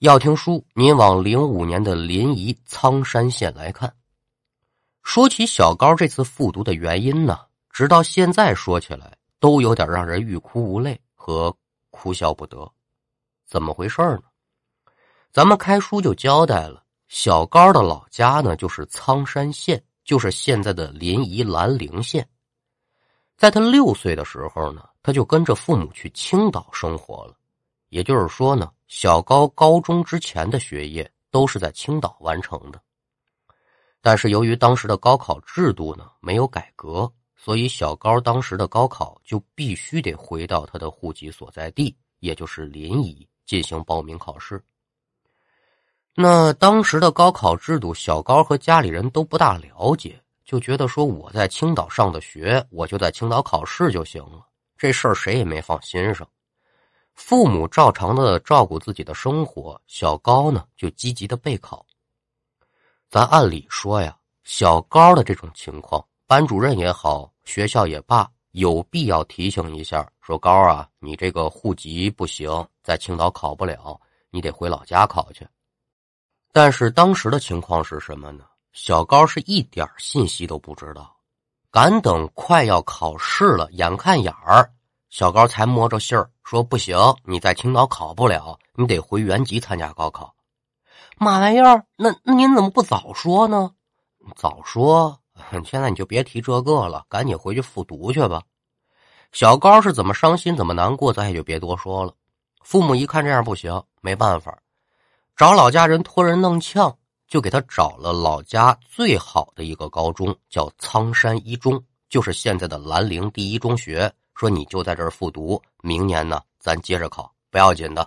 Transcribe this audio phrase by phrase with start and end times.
[0.00, 3.92] 要听书，您往零五年的临沂苍山县来看。
[5.02, 7.40] 说起小高这次复读的原因呢，
[7.70, 11.52] 直到现在说起来都有点让人欲哭无泪和
[11.90, 12.70] 哭笑不得。
[13.44, 14.22] 怎么回事呢？
[15.32, 22.28] 咱们开书就交代了，小高的老家呢就是苍山县，就是现在的临沂兰陵县。
[23.36, 27.34] 在他六岁的时候呢，他就跟着父母去青岛生活了。
[27.88, 32.80] 也就是说呢，小高高中之前的学业都是在青岛完成的。
[34.00, 44.62] 但是由于当时的高考制度呢没有改革，所以小高当时的高考就必须得回到他的户籍所在地，也就是临沂进行报名考试。
[46.14, 54.46] 那当时的高考制度，小高和家里人都不大了解，就觉得说我在青岛上的学，我就在青岛考试就行了，
[54.78, 56.26] 这事儿谁也没放心上。
[57.18, 61.84] 父母照常的照顾自己的生活，小高呢就积极的备考。
[63.10, 72.48] 咱按理说呀，小高的这种情况，班主任也好，学校也罢，有必要提醒一下，说高啊，你这个户籍不行，
[72.84, 75.46] 在青岛考不了，你得回老家考去。
[76.52, 78.44] 但是当时的情况是什么呢？
[78.72, 81.16] 小高是一点信息都不知道，
[81.68, 84.72] 赶等快要考试了，眼看眼儿。
[85.10, 90.34] 小高才摸着信儿说：“不行，你在青岛考不了，你得回原籍参加高考。”
[91.16, 91.84] 嘛玩意儿？
[91.96, 93.72] 那那您怎么不早说呢？
[94.36, 95.18] 早说，
[95.64, 98.42] 现在你就别提这个了，赶紧回去复读去吧。
[99.32, 102.14] 小高是怎么伤心，怎么难过，咱也就别多说了。
[102.62, 104.58] 父母一看这样不行，没办法，
[105.36, 106.94] 找老家人托人弄呛，
[107.26, 114.12] 就给他找了老家最好的一个高中，叫苍山一中，就是现在的兰陵第一中学。
[114.38, 118.06] 说你就在这儿复读，明年呢咱接着考，不要紧的。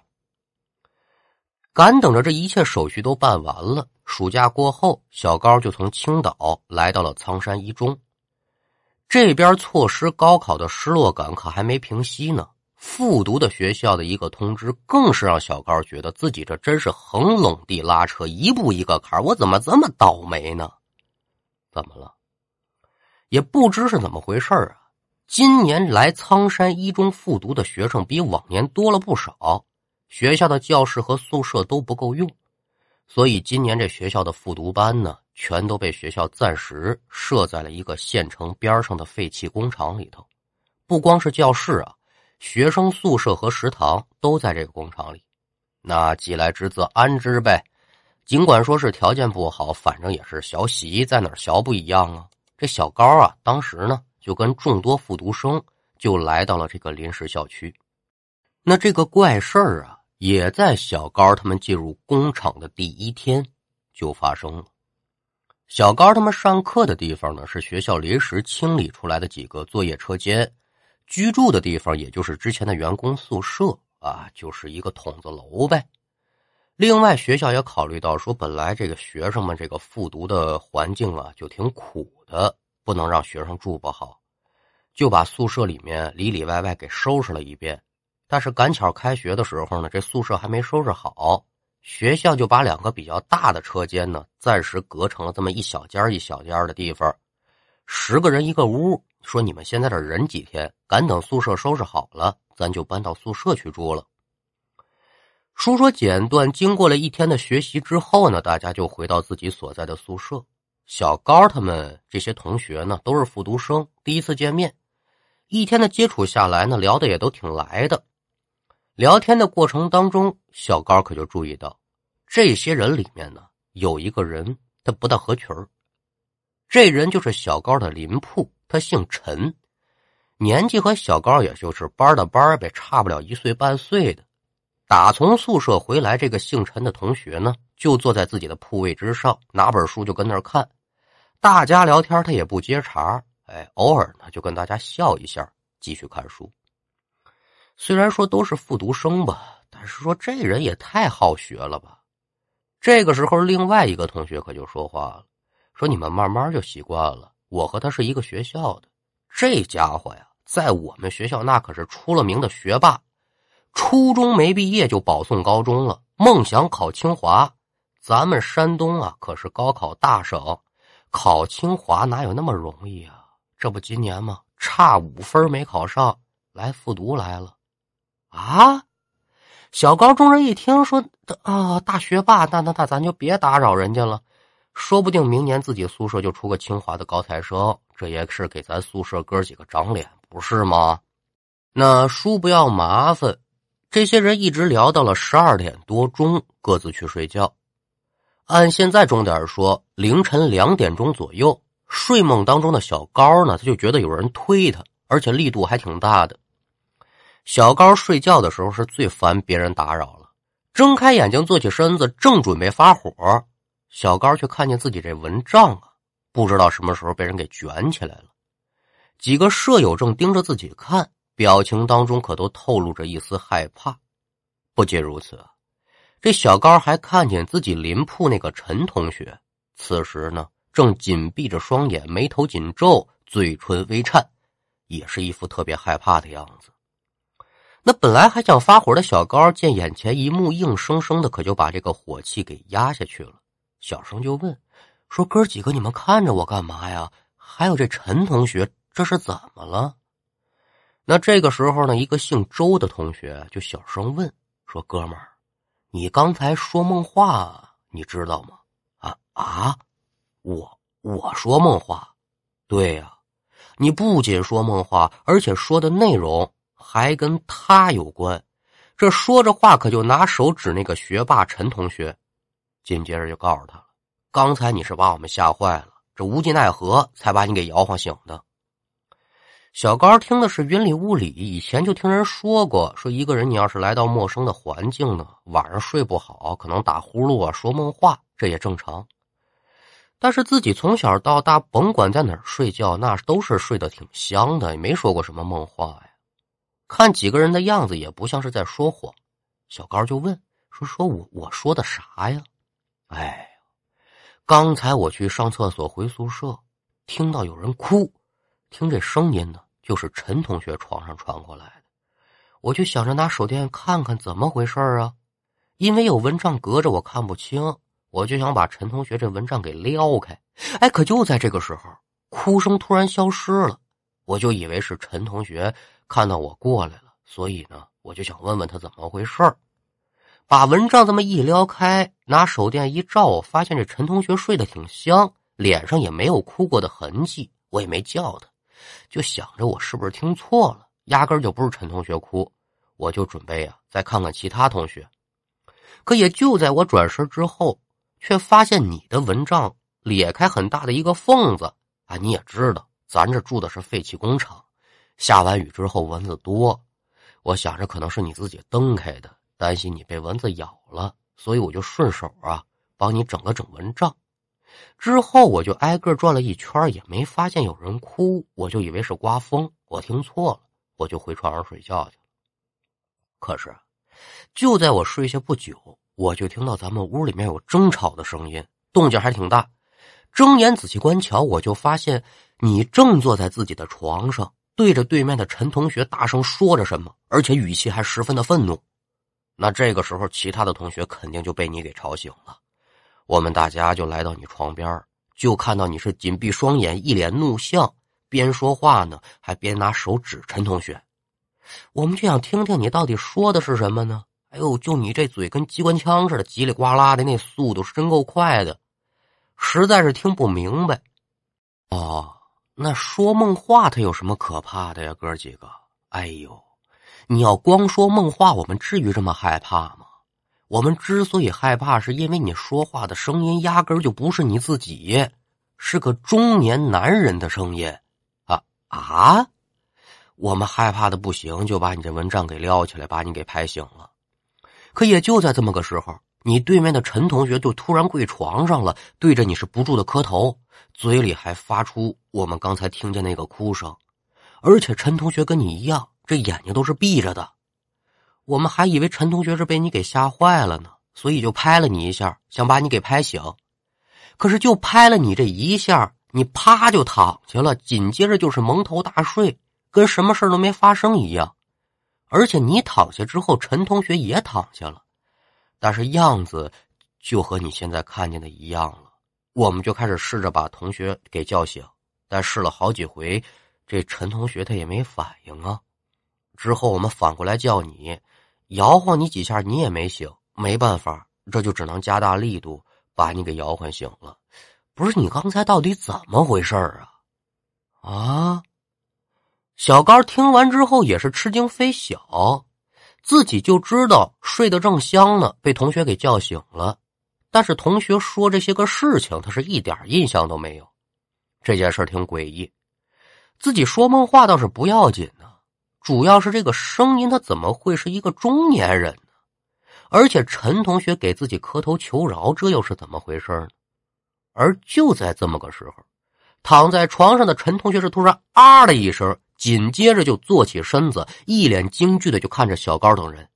[1.73, 7.99] 赶等着这一切手续都办完了，暑假过后，小高就从青岛来到了苍山一中。
[9.09, 12.47] 这边错失高考的失落感可还没平息呢，
[12.77, 20.71] 复读的学校的一个通知，更是让小高觉得自己这真是横垄地拉车，一步一个坎我怎么这么倒霉呢？
[21.73, 22.13] 怎么了？
[23.27, 24.77] 也不知是怎么回事啊。
[25.31, 29.63] 今年来苍山一中复读的学生比往年多了不少，
[30.09, 32.29] 学校的教室和宿舍都不够用，
[33.07, 40.21] 所以今年这学校的复读班呢，全都被学校暂时设在了一个县城边上的废弃工厂里头。
[40.85, 41.93] 不光是教室啊，
[42.41, 45.23] 学生宿舍和食堂都在这个工厂里。
[45.81, 47.63] 那既来之则安之呗，
[48.25, 52.27] 尽管说是条件不好，反正也是学习，在哪儿学不一样啊？
[52.57, 54.01] 这小高啊，当时呢。
[54.21, 55.61] 就跟众多复读生
[55.97, 57.73] 就来到了这个临时校区，
[58.63, 63.45] 那这个怪事儿啊，也在小高他们进入工厂的第一天
[63.93, 64.63] 就发生了。
[65.67, 70.49] 小高他们上课的地方呢，是学校临时清理出来的几个作业车间，
[71.07, 75.85] 居住的地方也就是之前的员工宿舍啊，就是一个筒子楼呗。
[76.75, 82.55] 另外，学校也考虑到说，本来这个学生们这个复读的环境啊，就挺苦的。
[82.83, 84.19] 不能让学生住不好，
[84.93, 87.81] 就把宿舍里面里里外外给收拾了一遍。
[88.27, 91.45] 但是赶巧开学的时候呢，这宿舍还没收拾好，
[91.81, 97.13] 学校就把两个比较大的车间呢暂时隔成了这么一小间一小间的地方，
[97.85, 99.03] 十个人一个屋。
[99.21, 104.03] 说你们先在这忍几天，赶等宿舍收拾好了，咱就搬到宿舍去住了。
[105.53, 110.43] 书说简短，经过了一天的学习之后呢，大家就回到自己所在的宿舍。
[110.93, 114.75] 小高他们这些同学呢，都是复读生，第一次见面，
[115.47, 118.03] 一天的接触下来呢，聊的也都挺来的。
[118.95, 121.79] 聊天的过程当中，小高可就注意到，
[122.27, 125.47] 这些人里面呢，有一个人他不大合群
[126.67, 129.55] 这人就是小高的邻铺，他姓陈，
[130.35, 134.21] 年纪和小高也就是班的班呗，差不了一岁半岁的。
[134.89, 140.69] 打从宿舍回来，这个姓陈的同学呢，就坐在自己的铺位之上，拿本书就跟那儿看。
[141.41, 146.47] 大家聊天，他也不接茬哎，偶尔呢就跟大家笑一下，继续看书。
[147.75, 151.97] 虽然说都是复读生吧，但是说这人也太好学了吧。
[152.79, 155.25] 这个时候，另外一个同学可就说话了，
[155.73, 158.87] 说：“你们慢慢就习惯了，我和他是一个学校的。
[159.27, 163.01] 这家伙呀，在我们学校那可是出了名的学霸，
[163.73, 167.51] 初中没毕业就保送高中了，梦想考清华。
[167.99, 170.39] 咱们山东啊，可是高考大省。”
[171.11, 173.25] 考清华哪有那么容易啊？
[173.57, 174.39] 这不今年吗？
[174.57, 176.17] 差五分没考上，
[176.53, 177.53] 来复读来了。
[178.29, 178.81] 啊！
[179.71, 181.03] 小高中人一听说
[181.43, 184.21] 啊，大学霸，那那那咱就别打扰人家了。
[184.73, 190.99] 说不定明年自己宿舍就出个清华的高材生，这也是给咱宿舍哥几个长脸，不是吗？
[191.73, 193.37] 那叔不要麻烦。
[193.89, 197.53] 这些人一直聊到了十二点多钟，各自去睡觉。
[198.45, 206.37] 按现在钟点说，凌晨两点钟左右，睡梦当中的小高呢，他就觉得有人推他，而且力度还挺大的。
[207.45, 210.29] 小高睡觉的时候是最烦别人打扰了，
[210.73, 213.11] 睁开眼睛，坐起身子，正准备发火。
[213.89, 215.89] 小高却看见自己这蚊帐啊，
[216.31, 218.25] 不知道什么时候被人给卷起来了。
[219.17, 223.97] 几个舍友正盯着自己看，表情当中可都透露着一丝害怕。
[224.73, 225.43] 不仅如此，
[226.21, 229.39] 这小高还看见自己邻铺那个陈同学，
[229.75, 234.23] 此时呢正紧闭着双眼，眉头紧皱，嘴唇微颤，
[234.85, 236.69] 也是一副特别害怕的样子。
[237.81, 243.33] 那本来还想发火的小高，见眼前一幕，硬生生的可就把这个火气给压下去了。
[243.79, 244.55] 小声就问
[245.09, 247.11] ：“说哥几个，你们看着我干嘛呀？
[247.35, 249.95] 还有这陈同学，这是怎么了？”
[251.03, 254.31] 那这个时候呢，一个姓周的同学就小声问
[254.67, 255.29] ：“说哥们儿，
[255.91, 258.57] 你刚才说梦话，你知道吗？”
[258.97, 259.75] 啊啊！
[260.41, 262.15] 我我说梦话，
[262.67, 263.13] 对呀，
[263.77, 268.41] 你不仅说梦话，而且说的内容还跟他有关。
[268.95, 272.15] 这说着话，可就拿手指那个学霸陈同学。
[272.83, 273.85] 紧接着就告诉他了
[274.31, 278.43] ：“刚才你是把我们吓坏了，这无计奈何才把你给摇晃醒的。”
[279.73, 289.07] 小高听的是云里雾里，以前就听人说过，说一个人你要是来到陌生的环境呢，晚上睡不好，可能打呼噜啊、说梦话，这也正常。
[290.19, 296.09] 但是自己从小到大，甭管在哪儿睡觉，那都是睡得挺香的，也没说过什么梦话呀。
[296.89, 299.13] 看几个人的样子，也不像是在说谎。
[299.69, 300.37] 小高就问
[300.69, 302.43] 说：“说我我说的啥呀？”
[303.07, 303.49] 哎，
[304.45, 306.59] 刚才我去上厕所回宿舍，
[307.05, 308.11] 听到有人哭，
[308.71, 311.83] 听这声音呢，就是陈同学床上传过来的。
[312.61, 315.13] 我就想着拿手电看看怎么回事啊，
[315.75, 317.75] 因为有蚊帐隔着，我看不清，
[318.11, 320.39] 我就想把陈同学这蚊帐给撩开。
[320.79, 321.81] 哎，可就在这个时候，
[322.29, 323.77] 哭声突然消失了，
[324.23, 325.75] 我就以为是陈同学
[326.07, 329.57] 看到我过来了，所以呢，我就想问问他怎么回事儿。
[330.47, 337.51] 把蚊帐这么一撩开，拿手电一照，我发现这陈同学睡得挺香，脸上也没有哭过的痕迹。
[337.69, 338.49] 我也没叫他，
[339.09, 342.51] 就想着我是不是听错了，压根就不是陈同学哭。
[342.97, 345.07] 我就准备啊，再看看其他同学。
[346.03, 347.79] 可也就在我转身之后，
[348.19, 351.73] 却发现你的蚊帐裂开很大的一个缝子
[352.05, 352.15] 啊！
[352.17, 354.63] 你也知道，咱这住的是废弃工厂，
[355.17, 356.79] 下完雨之后蚊子多，
[357.43, 359.35] 我想着可能是你自己蹬开的。
[359.57, 362.63] 担心你被蚊子咬了，所以我就顺手啊
[362.97, 364.15] 帮你整了整蚊帐。
[364.97, 370.61] 之后我就挨个转了一圈，也没发现有人哭，我就以为是刮风，我听错了，
[370.97, 372.23] 我就回床上睡觉去了。
[373.39, 373.75] 可是，
[374.53, 375.75] 就在我睡下不久，
[376.15, 378.63] 我就听到咱们屋里面有争吵的声音，
[378.93, 379.67] 动静还挺大。
[380.31, 382.23] 睁眼仔细观瞧，我就发现
[382.59, 388.81] 你正坐在自己的床上，对着对面的陈同学大声说着什么，而且语气还十分的愤怒。
[389.55, 392.57] 那这个时候，其他的同学肯定就被你给吵醒了。
[393.31, 395.01] 我们大家就来到你床边，
[395.37, 397.89] 就看到你是紧闭双眼，一脸怒相，
[398.27, 401.01] 边说话呢，还边拿手指陈同学。
[401.93, 404.25] 我们就想听听你到底说的是什么呢？
[404.49, 408.77] 哎呦，就你这嘴跟机关枪似的，叽里呱啦的那速度是真够快的，
[409.55, 411.01] 实在是听不明白。
[411.87, 412.35] 哦，
[412.75, 415.69] 那说梦话他有什么可怕的呀，哥几个？
[416.09, 416.61] 哎呦！
[417.27, 420.00] 你要光说梦话，我们至于这么害怕吗？
[420.71, 425.27] 我们之所以害怕，是因为你说话的声音压根就不是你自己，
[425.77, 427.93] 是个中年男人的声音。
[428.45, 429.47] 啊啊！
[430.37, 434.11] 我们害怕的不行，就把你这蚊帐给撩起来，把你给拍醒了。
[434.93, 440.57] 可也就在这么个时候，你对面的陈同学就突然跪床上了，对着你是不住的磕头，
[440.93, 443.93] 嘴里还发出我们刚才听见那个哭声，
[444.61, 446.07] 而且陈同学跟你一样。
[446.25, 447.51] 这眼睛都是闭着的，
[448.51, 453.41] 我们还以为陈同学是被你给吓坏了呢，所以就拍了你一下，想把你给拍醒。
[454.35, 459.57] 可是就拍了你这一下，你啪就躺下了，紧接着就是蒙头大睡，
[459.89, 461.55] 跟什么事都没发生一样。
[462.27, 465.01] 而且你躺下之后，陈同学也躺下了，
[465.79, 466.69] 但是样子
[467.21, 469.13] 就和你现在看见的一样了。
[469.53, 471.81] 我们就开始试着把同学给叫醒，
[472.27, 473.41] 但试了好几回，
[473.87, 475.79] 这陈同学他也没反应啊。
[476.57, 478.19] 之后我们反过来叫你，
[478.71, 482.81] 摇晃你几下，你也没醒，没办法，这就只能加大力度
[483.15, 484.37] 把你给摇唤醒了。
[484.93, 487.09] 不是你刚才到底怎么回事啊？
[488.01, 488.63] 啊！
[489.75, 492.65] 小高听完之后也是吃惊非小，
[493.21, 496.97] 自己就知道睡得正香呢，被同学给叫醒了。
[497.49, 500.87] 但是同学说这些个事情，他是一点印象都没有。
[501.61, 502.71] 这件事挺诡异，
[503.59, 505.29] 自己说梦话倒是不要紧，
[506.01, 509.21] 主要是这个声音，他怎么会是一个中年人呢？
[510.09, 513.67] 而且陈同学给自己磕头求饶，这又是怎么回事呢？
[514.53, 516.03] 而就在这么个时候，
[516.63, 519.37] 躺在床上的陈同学是突然啊的一声。
[519.57, 523.47] 紧接着就坐起身子，一脸惊惧的就看着小高等人。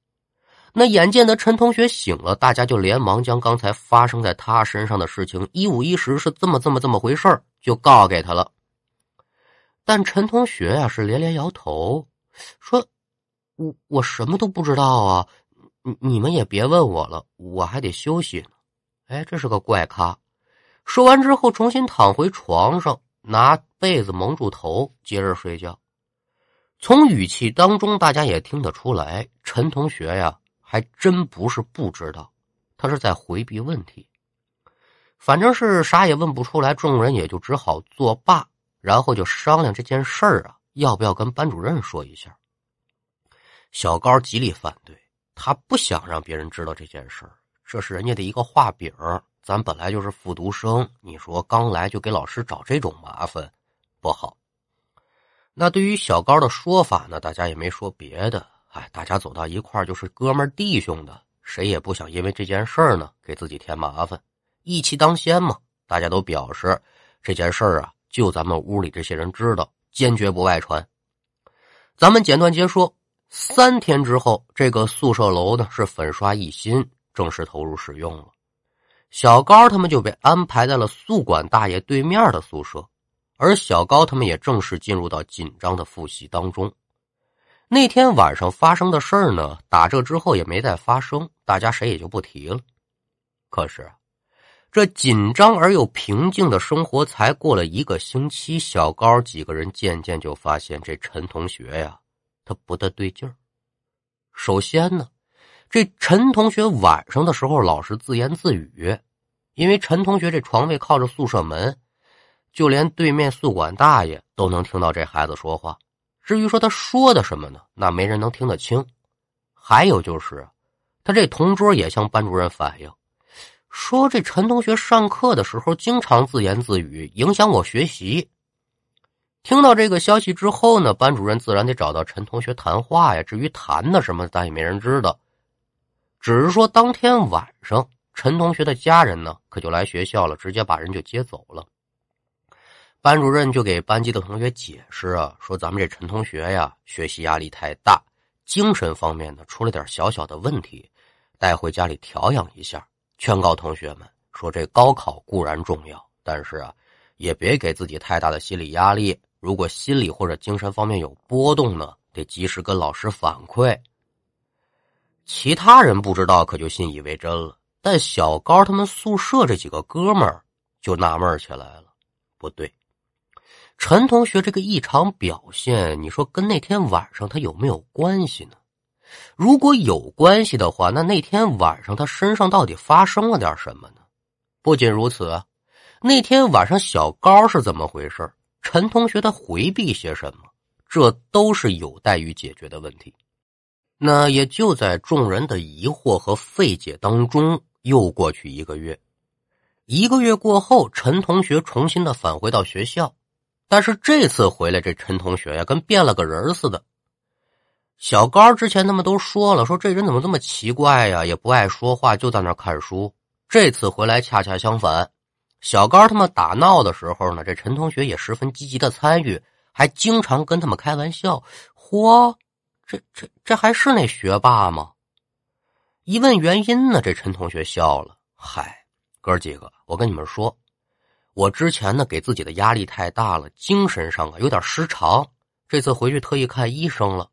[0.72, 8.52] 那眼见的陈同学醒了，大家就连忙将刚才发生在他身上的事情一五一十是这么这么这么回事就告给他了。
[9.84, 12.08] 但陈同学呀是连连摇头，
[12.60, 12.86] 说
[13.56, 15.27] ：“我我什么都不知道啊，
[15.84, 18.50] 你你们也别问我了，我还得休息呢。”
[19.08, 20.18] 哎，这是个怪咖。
[20.84, 25.80] 说完之后，重新躺回床上，拿被子蒙住头，接着睡觉。
[26.80, 32.32] 从语气当中，大家也听得出来，陈同学呀，还真不是不知道，
[32.77, 34.08] 他是在回避问题。
[35.18, 38.48] 反正是啥也问不出来，众人也就只好作罢，
[38.82, 42.34] 然后就商量这件事儿啊，要不要跟班主任说一下。
[43.72, 44.98] 小高极力反对，
[45.34, 47.34] 他不想让别人知道这件事儿，
[47.65, 48.94] 这是人家的一个画饼，
[49.41, 53.51] 咱本来就是复读生，你说刚来就给老师找这种麻烦，
[54.00, 54.38] 不好。
[55.53, 57.20] 那对于小高的说法呢？
[57.20, 64.22] 大家也没说别的，哎，大家走到一块就是哥们弟兄的，谁也不想因为这件事儿呢给自己添麻烦，
[64.63, 65.58] 义气当先嘛。
[65.88, 66.82] 大家都表示
[67.22, 70.88] 这件事儿啊，就咱们屋里这些人知道，坚决不外传。
[71.98, 72.96] 咱们简短截说，
[73.30, 78.28] 三天之后，这个宿舍楼呢是粉刷一新，正式投入使用了。
[79.10, 82.88] 小高他们就被安排在了宿管大爷对面的宿舍。
[83.38, 86.72] 而小高他们也正式进入到紧张的复习当中。
[87.68, 92.60] 那天晚上发生的事儿呢，打这之后也没再发生，大家谁也就不提了。
[93.50, 93.92] 可是，
[94.75, 101.98] 这紧张而又平静的生活才过了一个星期，小高几个人渐渐就发现这陈同学呀，
[102.44, 103.34] 他不大对劲儿。
[104.34, 105.08] 首先呢，
[105.70, 109.00] 这陈同学晚上的时候老是自言自语，
[109.53, 111.74] 因为陈同学这床位靠着宿舍门。
[112.51, 115.79] 就连对面宿管大爷都能听到这孩子说话，
[116.22, 117.62] 至于说他说的什么呢？
[117.74, 118.86] 那没人能听得清。
[119.53, 120.46] 还有就是，
[121.01, 122.91] 他这同桌也向班主任反映，
[123.77, 128.25] 说这陈同学上课的时候经常自言自语，影响我学习。
[129.44, 133.22] 听到这个消息之后呢，班主任自然得找到陈同学谈话呀。
[133.22, 135.20] 至于谈的什么，咱也没人知道。
[136.22, 141.67] 只是说当天晚上，陈同学的家人呢，可就来学校了，直接把人就接走了。
[143.01, 148.01] 班主任就给班级的同学解释啊，说咱们这陈同学呀，学习压力太大，
[148.46, 150.89] 精神方面呢出了点小小的问题，
[151.38, 152.88] 带回家里调养一下。
[153.17, 156.74] 劝告同学们说，这高考固然重要，但是啊，
[157.17, 159.17] 也别给自己太大的心理压力。
[159.39, 163.77] 如果心理或者精神方面有波动呢，得及时跟老师反馈。
[165.24, 167.57] 其他人不知道，可就信以为真了。
[167.81, 170.43] 但小高他们宿舍这几个哥们儿
[170.81, 171.86] 就纳闷起来了，
[172.38, 172.74] 不对。
[173.77, 178.57] 陈同学这个异常表现，你说跟那天晚上他有没有关系呢？
[179.36, 184.02] 如果有关系的话，那那天晚上他身上到底发生了点什么呢？
[184.62, 185.42] 不仅如此，
[186.02, 188.32] 那天晚上小高是怎么回事？
[188.62, 190.44] 陈同学他回避些什么？
[190.88, 193.14] 这都是有待于解决的问题。
[193.98, 199.00] 那也就在众人的疑惑和费解当中，又过去一个月。
[199.86, 203.14] 一个月过后，陈同学重新的返回到学校。
[203.68, 206.84] 但是这次回来，这陈同学呀，跟变了个人似的。
[207.98, 213.14] 小高之前他们都说了，说这人怎么这么奇怪呀，也不爱说话，就在那看书。
[213.48, 215.10] 这次回来恰恰相反，
[215.62, 221.42] 小高他们打闹的时候呢，这陈同学也十分积极的参与，还经常跟他们开玩笑。
[221.74, 222.36] 嚯，
[222.86, 224.92] 这这这还是那学霸吗？
[226.04, 228.86] 一问原因呢，这陈同学笑了，嗨，
[229.22, 230.56] 哥几个，我跟你们说。
[231.34, 235.25] 我之前呢，给自己的压力太大了，精神上啊有点失常。
[235.68, 237.30] 这次回去特意看医生了，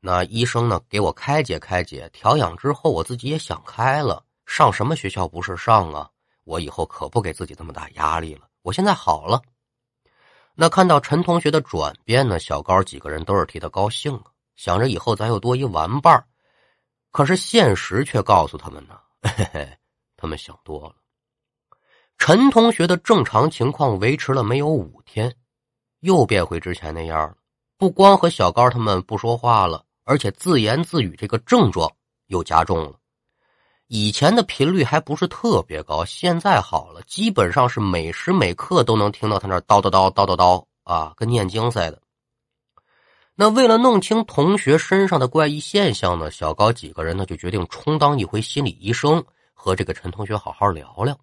[0.00, 4.24] 那医生呢给我开解开解，调养之后，我自己也想开了。
[4.46, 6.08] 上什么学校不是上啊？
[6.44, 8.48] 我以后可不给自己这么大压力了。
[8.62, 9.40] 我现在好了。
[10.54, 14.24] 那看到陈同学的转变呢，小高几个人都是替他高兴啊，
[14.56, 16.24] 想着以后咱又多一玩伴
[17.12, 19.78] 可是现实却告诉他们呢，嘿嘿，
[20.16, 20.94] 他们想多了。
[22.18, 25.34] 陈同学的正常情况维持了没有五天，
[26.00, 27.36] 又变回之前那样了。
[27.78, 31.88] 不光和小高他们不说话了，而且自言自语这个症状
[32.26, 32.94] 又加重了。
[33.86, 42.02] 以前的频率还不是特别高，现在好了，基本上是每时每刻都能听到他那叨叨叨叨叨叨啊，跟念经似的。
[43.36, 49.24] 那为了弄清同学身上的怪异现象呢，小高几个人呢就决定充当一回心理医生，
[49.54, 51.16] 和这个陈同学好好聊聊。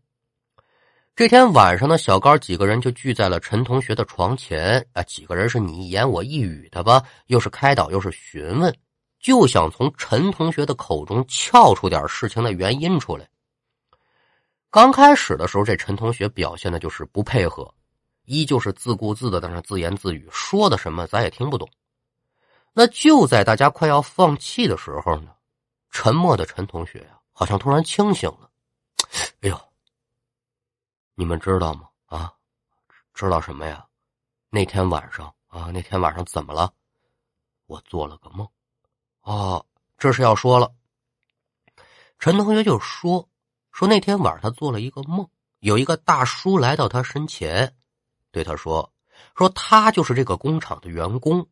[1.17, 8.71] 这天晚上呢，小高几个人就聚在了陈同学的床前啊，几个人是你一言我一语的吧，又是开导又是询问，
[9.19, 13.27] 就想从陈同学的口中撬出点事情的原因出来。
[14.69, 17.73] 刚开始的时候，这陈同学表现的就是不配合，
[18.25, 21.67] 依旧是自顾自的在那自言自语，说的什么咱也听不懂。
[22.73, 25.31] 那就在大家快要放弃的时候呢，
[25.89, 28.47] 沉默的陈同学呀，好像突然清醒了。
[29.41, 29.59] 哎呦，
[31.19, 31.89] 你们知道吗？
[32.05, 32.31] 啊，
[33.15, 33.83] 知道什么呀？
[34.51, 36.71] 那天晚上啊，那天晚上怎么了？
[37.65, 38.47] 我做了个梦。
[39.21, 39.65] 哦，
[39.97, 40.71] 这是要说了。
[42.19, 43.27] 陈同学就说
[43.71, 47.75] 说那天晚上他做了一个梦，有一个大叔来到他身前，
[48.29, 48.93] 对他说
[49.35, 51.43] 说他就是这个工厂的员工。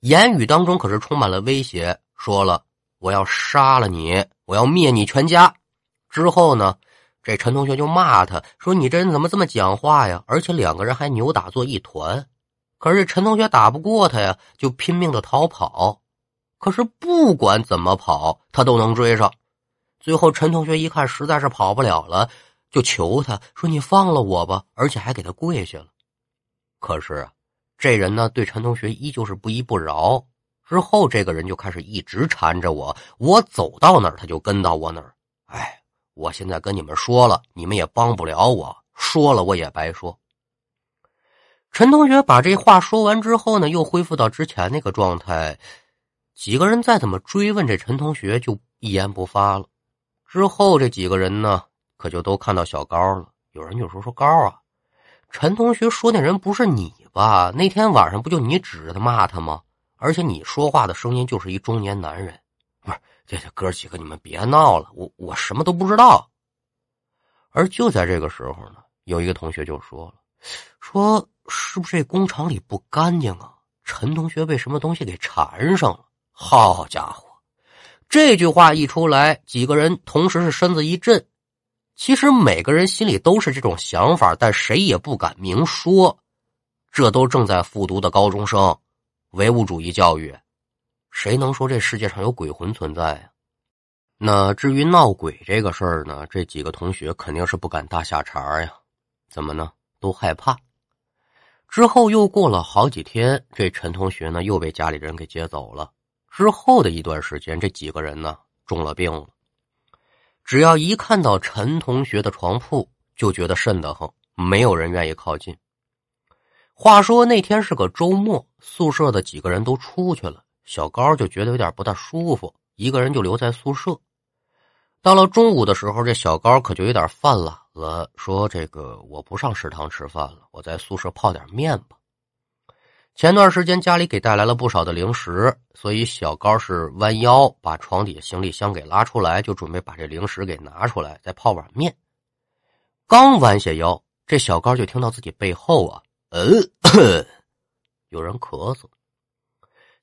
[0.00, 2.64] 言语当中可是充满了威胁，说了
[3.00, 5.54] 我要杀了你，我要灭你全家。
[6.08, 6.78] 之后呢，
[7.24, 12.28] 这陈同学就骂他说：“你这人怎么这么讲话呀？”而且两个人还扭打作一团。
[12.78, 16.02] 可是陈同学打不过他呀，就拼命的逃跑。
[16.58, 19.32] 可是不管怎么跑，他都能追上。
[19.98, 22.28] 最后陈同学一看实在是跑不了了，
[22.70, 25.86] 就求他说：“你放了我吧！”而且还给他跪下了。
[26.78, 27.32] 可是啊。
[27.76, 30.24] 这人呢，对陈同学依旧是不依不饶。
[30.66, 35.12] 之后，这个人就开始一直缠着我，我走到哪儿，他就跟到我哪儿。
[35.46, 35.82] 哎，
[36.14, 40.18] 我现在跟你们说了，你们也帮不了我，说了我也白说。
[41.70, 45.58] 陈同学把这话说完之后呢，又恢复到之前那个状态。
[46.34, 49.66] 几个人再怎么追问这陈同学，就一言不发了。
[50.26, 51.62] 之后，这几个人呢，
[51.96, 53.28] 可就都看到小高了。
[53.52, 54.54] 有人就说：“说高啊，
[55.30, 59.60] 陈同学说那人不是你。”吧，那天晚上不就你指着他骂他吗？
[59.96, 62.38] 而且你说话的声音就是一中年男人，
[63.26, 66.30] 这这哥几个，你们别闹了，我我什么都不知道。
[67.50, 70.14] 而就在这个时候呢，有一个同学就说了
[70.80, 73.54] ：“说是不是这工厂里不干净啊？
[73.84, 77.28] 陈同学被什么东西给缠上了？”好家伙，
[78.08, 81.26] 这句话一出来，几个人同时是身子一震。
[81.94, 86.18] 其实每个人心里都是这种想法，但谁也不敢明说。
[86.90, 88.76] 这都正在复读的高中生，
[89.30, 90.36] 唯物主义教育，
[91.14, 93.30] 谁能说这世界上有鬼魂存在呀？
[94.18, 98.70] 那至于闹鬼这个事儿呢，这几个同学肯定是不敢大下茬呀。
[99.30, 99.70] 怎么呢？
[100.00, 100.58] 都害怕。
[101.68, 105.88] 之后又过了好几天，这陈同学呢又被家里人给接走了。
[106.32, 109.28] 之后的一段时间，这几个人呢中了病了。
[110.44, 115.56] 只要一看到陈同学的床铺，就觉得瘆得慌，没有人愿意靠近。
[116.74, 123.98] 话说那天是个周末，宿舍的几个人都出去了，小高就觉得有点不大舒服，一个人就留在宿舍。
[125.02, 131.96] 到了中午的时候，这小高可就有点犯懒了，说：“这个我不上食堂吃饭了，我在宿舍泡点面吧。”
[133.14, 141.94] 前段时间家里给带来了不少的零食，所以小高是弯腰把床底下行李箱给拉出来，就准备把这零食给拿出来，再泡碗面。
[143.06, 146.02] 刚弯下腰，这小高就听到自己背后啊。
[146.30, 146.42] 嗯，
[148.08, 148.86] 有人咳嗽，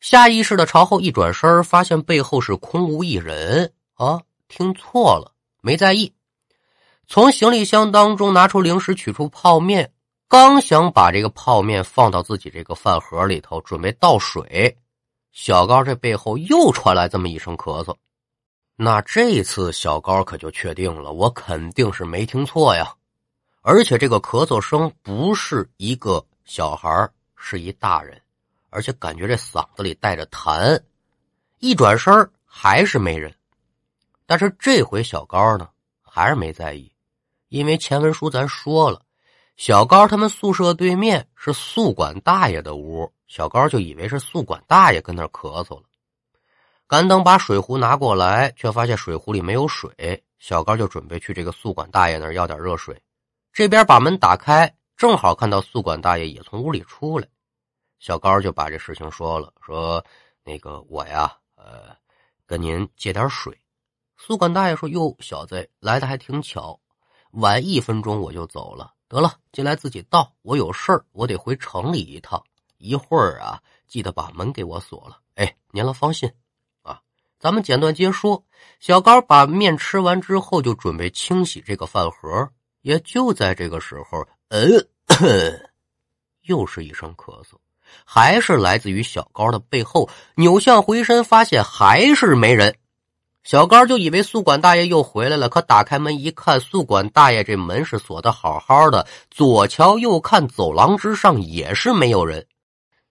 [0.01, 4.19] 下意识的朝后一转身，发现背后是空无一人啊！
[4.47, 6.11] 听错了，没在意。
[7.07, 9.93] 从行李箱当中拿出零食，取出泡面，
[10.27, 14.75] 刚想把这个泡面放到自己这个饭盒里头，准备倒水，
[15.31, 17.95] 小高这背后又传来这么一声咳嗽。
[18.75, 22.91] 那这次小高可就确定了，我肯定是没听错呀。
[23.61, 28.19] 而且这个咳嗽声不是一个小孩是一大人，
[28.71, 30.81] 而且感觉这嗓子里带着痰。
[31.59, 33.31] 一转身还是没人，
[34.25, 35.69] 但是这回小高呢
[36.01, 36.91] 还是没在意，
[37.49, 38.99] 因为前文书咱说了，
[39.57, 45.83] 小高他们宿舍对面是宿管大爷的屋，小高就以为是宿管大爷跟那咳嗽了。
[46.87, 52.99] 赶等把水壶拿过来，却发现水壶里没有水，小高就准备去这个宿管大爷那儿要点热水。
[53.53, 57.27] 这边把门打开，正好看到宿管大爷也从屋里出来，
[58.01, 60.03] 小高就把这事情说了，说
[60.43, 61.95] 那个我呀，呃，
[62.47, 63.55] 跟您借点水
[64.17, 66.79] 宿管大爷说：“哟，小子来的还挺巧，
[67.33, 68.91] 晚一分钟我就走了。
[69.07, 72.43] 得了，进来自己倒，我有事儿，我得回城里一趟。
[72.79, 75.19] 一会儿啊，记得把门给我锁了。
[75.35, 76.31] 哎，您了放心
[76.81, 76.99] 啊。
[77.37, 78.43] 咱们简短接说，
[78.79, 82.49] 小高把面吃完之后，就准备清洗这个饭盒。
[82.81, 84.67] 也就在这个时候，呃，
[86.41, 87.53] 又是一声咳嗽。”
[88.05, 92.75] 还是来自于小高的背后，扭向回身，发现还是没人。
[93.43, 99.07] 小高就以为宿管大爷又回来了，可打开门一看，宿管大爷这门是锁的好好的。
[99.31, 102.45] 左瞧右看，走廊之上也是没有人。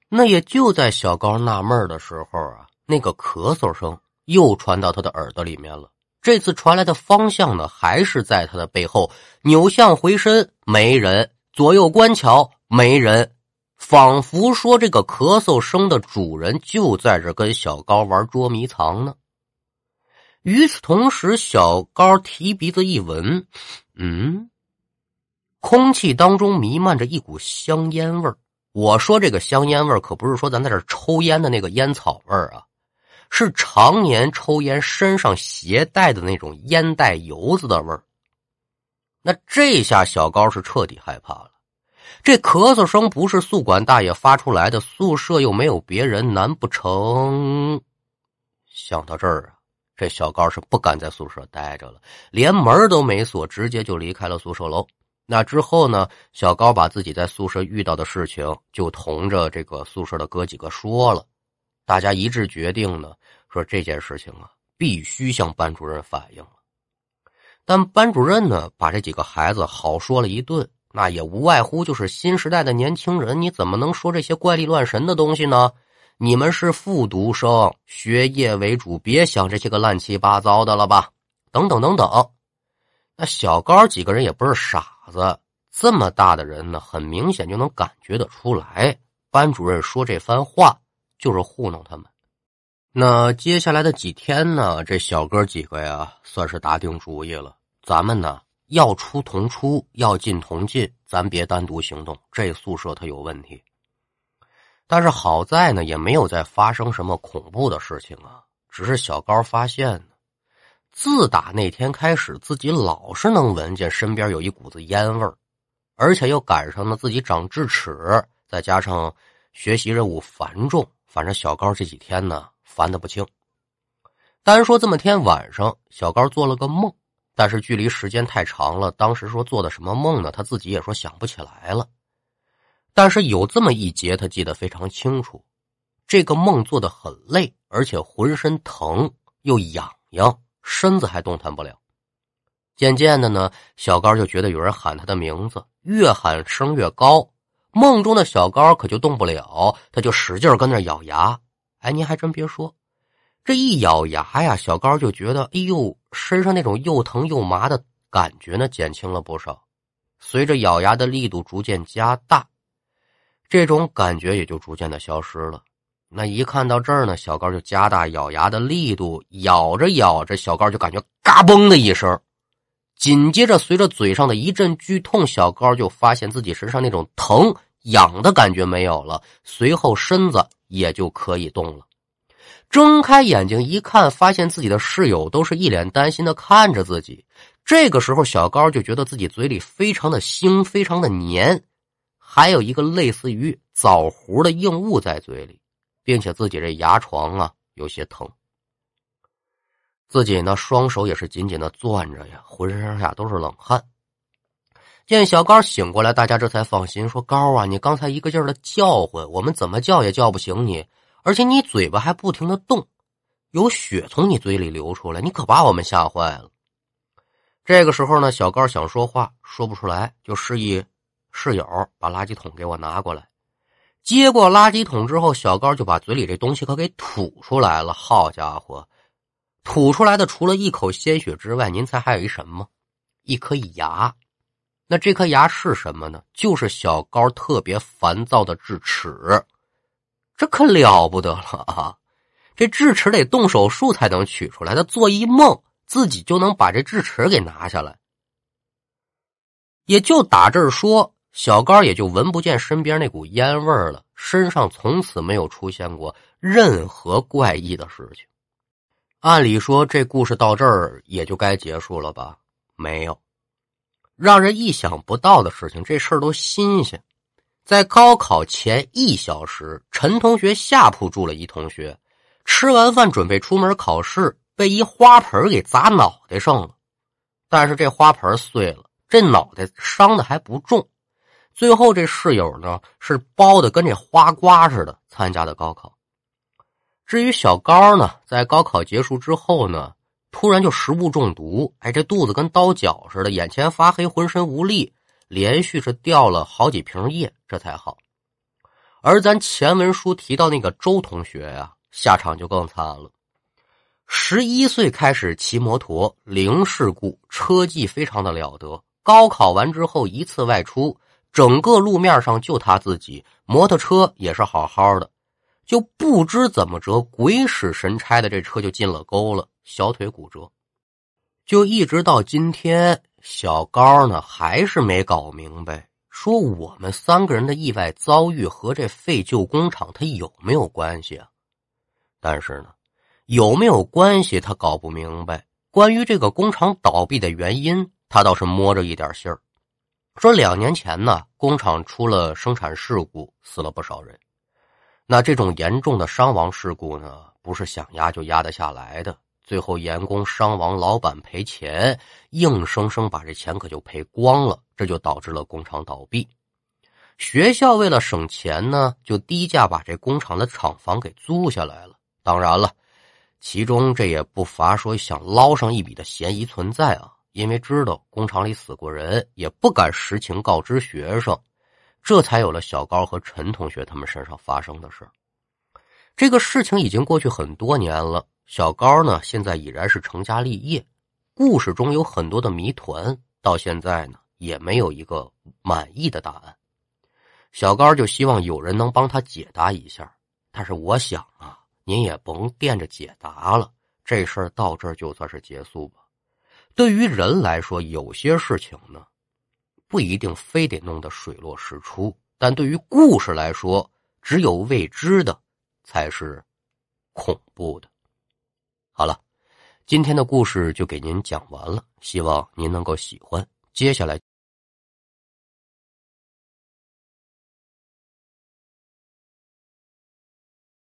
[0.08, 5.90] 那也就在小高纳闷的时候啊，那个咳嗽声又传到他的耳朵里面了。
[6.22, 9.10] 这次传来的方向呢，还是在他的背后。
[9.42, 13.32] 扭向回身，没人；左右观瞧，没人。
[13.80, 19.14] 仿佛说，这个咳嗽声的主人就在这跟小高玩捉迷藏呢。
[20.42, 23.46] 与此同时，小高提鼻子一闻，
[23.94, 24.50] 嗯，
[25.60, 28.36] 空气当中弥漫着一股香烟味儿。
[28.72, 32.62] 我说这个香烟味儿，可不是说咱在这抽烟的那个烟草味儿啊，
[33.30, 38.04] 是常年抽烟身上携带的那种烟袋油子的味儿。
[39.22, 41.50] 那这下小高是彻底害怕了。
[42.22, 47.80] 这咳嗽声不是宿管大爷发出来的，宿舍又没有别人，难不成？
[48.66, 49.54] 想到这儿啊，
[49.96, 54.86] 这小高是不敢在宿舍待着了，连门都没锁，直接就离开了宿舍楼。
[55.26, 61.24] 那之后呢，小高把自己在宿舍遇到的事情就同着这个宿舍的哥几个说了，
[61.86, 63.14] 大家一致决定呢，
[63.48, 66.50] 说这件事情啊，必须向班主任反映了。
[67.64, 70.68] 但班主任呢，把这几个孩子好说了一顿。
[70.92, 75.70] 那也无外乎就是新时代的年轻人，你怎么能说这些怪力乱神的东西呢？
[76.16, 81.08] 你们是复读生，学业为主，别想这些个乱七八糟的了吧？
[81.50, 82.30] 等等等等。
[83.16, 85.38] 那小高几个人也不是傻子，
[85.70, 88.98] 这么大的人呢，很明显就能感觉得出来，
[89.30, 90.76] 班主任说这番话
[91.18, 92.04] 就是糊弄他们。
[92.92, 98.40] 那接下来的几天呢，这小哥几个呀，算是打定主意了，咱们呢。
[98.70, 102.16] 要出同出，要进同进，咱别单独行动。
[102.30, 103.60] 这宿舍它有问题，
[104.86, 108.44] 但是好在呢，也没有再发生什么恐怖的事情啊。
[108.68, 110.14] 只是小高发现呢，
[110.92, 115.34] 自打那天开始，自己老是能闻见身边有一股子烟味儿，
[115.96, 119.12] 而且又赶上了自己长智齿，再加上
[119.52, 123.26] 学习任务繁重，反正小高这几天呢烦的不轻。
[124.44, 126.94] 单说这么天晚上，小高做了个梦。
[127.40, 130.30] 但是距离时间太长了，当时说做的什么梦呢？
[130.30, 131.88] 他自己也说想不起来了。
[132.92, 135.42] 但是有这么一节，他记得非常清楚。
[136.06, 141.78] 这个梦做的很累，而且浑身疼又痒痒，身子还动弹不了。
[142.76, 147.26] 渐渐的呢，小高就觉得有人喊他的名字，越喊声越高。
[147.72, 151.40] 梦中的小高可就动不了，他就使劲跟那咬牙。
[151.78, 152.76] 哎，您还真别说。
[153.46, 159.62] 这一咬牙呀，小高就觉得，哎呦，身上那种又疼又麻的感觉呢，减轻了不少。
[160.18, 162.46] 随着咬牙的力度逐渐加大，
[163.48, 165.62] 这种感觉也就逐渐的消失了。
[166.08, 172.20] 那一看到这儿呢，小高就加大咬牙的力度，咬着咬着，小高就感觉嘎嘣的一声，
[172.96, 181.86] 紧接着随着嘴上的一阵剧痛，小高就发现自己身上那种疼痒的感觉没有了，随后身子也就可以动了。
[182.70, 187.24] 睁开眼睛一看，发现自己的室友都是一脸担心的看着自己。
[187.64, 191.60] 这个时候，小高就觉得自己嘴里非常的腥，非常的黏，
[192.16, 195.60] 还有一个类似于枣核的硬物在嘴里，
[196.04, 198.28] 并且自己这牙床啊有些疼。
[200.08, 203.82] 自己呢，双手也是紧紧的攥着呀，浑身上下都是冷汗。
[205.06, 210.86] 见小高醒过来，大家这才放心，说：“高啊，你刚才一个劲儿的叫唤，我们怎么叫也叫不醒你。”
[211.22, 212.86] 而且你嘴巴还不停的动，
[213.50, 216.50] 有血从你嘴里流出来，你可把我们吓坏了。
[217.64, 220.82] 这个时候呢，小高想说话说不出来，就示意
[221.30, 221.64] 室友
[221.98, 223.28] 把垃圾桶给我拿过来。
[224.02, 227.92] 接过垃圾桶之后，小高就把嘴里这东西可给吐出来了。
[227.92, 228.88] 好家伙，
[229.62, 232.66] 吐出来的除了一口鲜血之外，您猜还有一什么？
[233.24, 234.12] 一颗牙。
[234.86, 236.22] 那这颗牙是什么呢？
[236.32, 239.14] 就是小高特别烦躁的智齿。
[240.40, 241.94] 这可了不得了啊！
[242.56, 247.98] 这智齿得动手术才能取出来，他做一梦自己就能把这智齿给拿下来。
[249.84, 258.24] 也就打这儿说，小高也就闻不见身边那股烟味了，身上从此没有出现过任何怪异的事情。
[259.18, 262.38] 按理说，这故事到这儿也就该结束了吧？
[262.76, 263.20] 没有，
[264.16, 266.98] 让人意想不到的事情，这事儿都新鲜。
[267.64, 271.96] 在高考前一小时，陈同学下铺住了一同学，
[272.44, 276.70] 吃完饭准备出门考试，被一花盆给砸脑袋上了。
[277.48, 280.88] 但是这花盆碎了，这脑袋伤的还不重。
[281.54, 285.96] 最后这室友呢，是包的跟这花瓜似的参加的高考。
[287.06, 289.92] 至于小高呢，在高考结束之后呢，
[290.30, 294.92] 突然就食物中毒，哎，这肚子跟刀绞似的，眼前发黑，浑身无力，
[295.30, 297.96] 连续是掉了好几瓶液，这才好。
[299.00, 303.08] 而咱前文书提到那个周同学呀，下场就更惨了。
[304.08, 308.82] 十一岁开始骑摩托，零事故，车技非常的了得。
[309.04, 310.98] 高考完之后一次外出，
[311.32, 315.08] 整个路面上就他自己，摩托车也是好好的。
[315.64, 320.50] 就不知怎么着，鬼使神差的，这车就进了沟了，小腿骨折。
[321.46, 331.28] 就一直到今天，小高呢还是没搞明白，说我们三个人的意外遭遇和这废旧工厂它有没有关系啊？
[332.18, 332.74] 但是呢，
[333.26, 335.44] 有没有关系他搞不明白。
[335.70, 339.40] 关于这个工厂倒闭的原因，他倒是摸着一点信儿，
[340.16, 344.18] 说两年前呢，工厂出了生产事故，死了不少人。
[345.06, 349.16] 那这种严重的伤亡事故呢，不是想压就压得下来的。
[349.50, 351.98] 最后员工伤亡，老板赔钱，
[352.30, 356.24] 硬生生把这钱可就赔光了，这就导致了工厂倒闭。
[357.18, 361.96] 学校为了省钱呢，就低价把这工厂的厂房给租下来了。
[362.22, 362.72] 当然了，
[363.40, 371.36] 其中这也不乏说想捞上一笔的嫌疑存在啊，因为知道工厂里死过人，也不敢实情告知学生。
[372.04, 375.04] 这才有了小高和陈同学他们身上发生的事
[376.16, 378.24] 这个事情已经过去很多年了。
[378.50, 380.84] 小高呢，现在已然是成家立业。
[381.34, 385.30] 故事中有很多的谜团，到现在呢，也没有一个
[385.62, 386.56] 满意的答案。
[387.52, 390.12] 小高就希望有人能帮他解答一下。
[390.50, 393.70] 但是我想啊，您也甭惦着解答了，
[394.04, 396.00] 这事儿到这儿就算是结束吧。
[396.74, 399.06] 对于人来说，有些事情呢。
[399.86, 403.88] 不一定非得弄得水落石出，但对于故事来说，
[404.20, 405.40] 只有未知的
[405.84, 406.42] 才是
[407.12, 407.88] 恐怖的。
[409.00, 409.18] 好了，
[409.86, 413.42] 今天的故事就给您讲完了，希望您能够喜欢。
[413.72, 414.20] 接下来。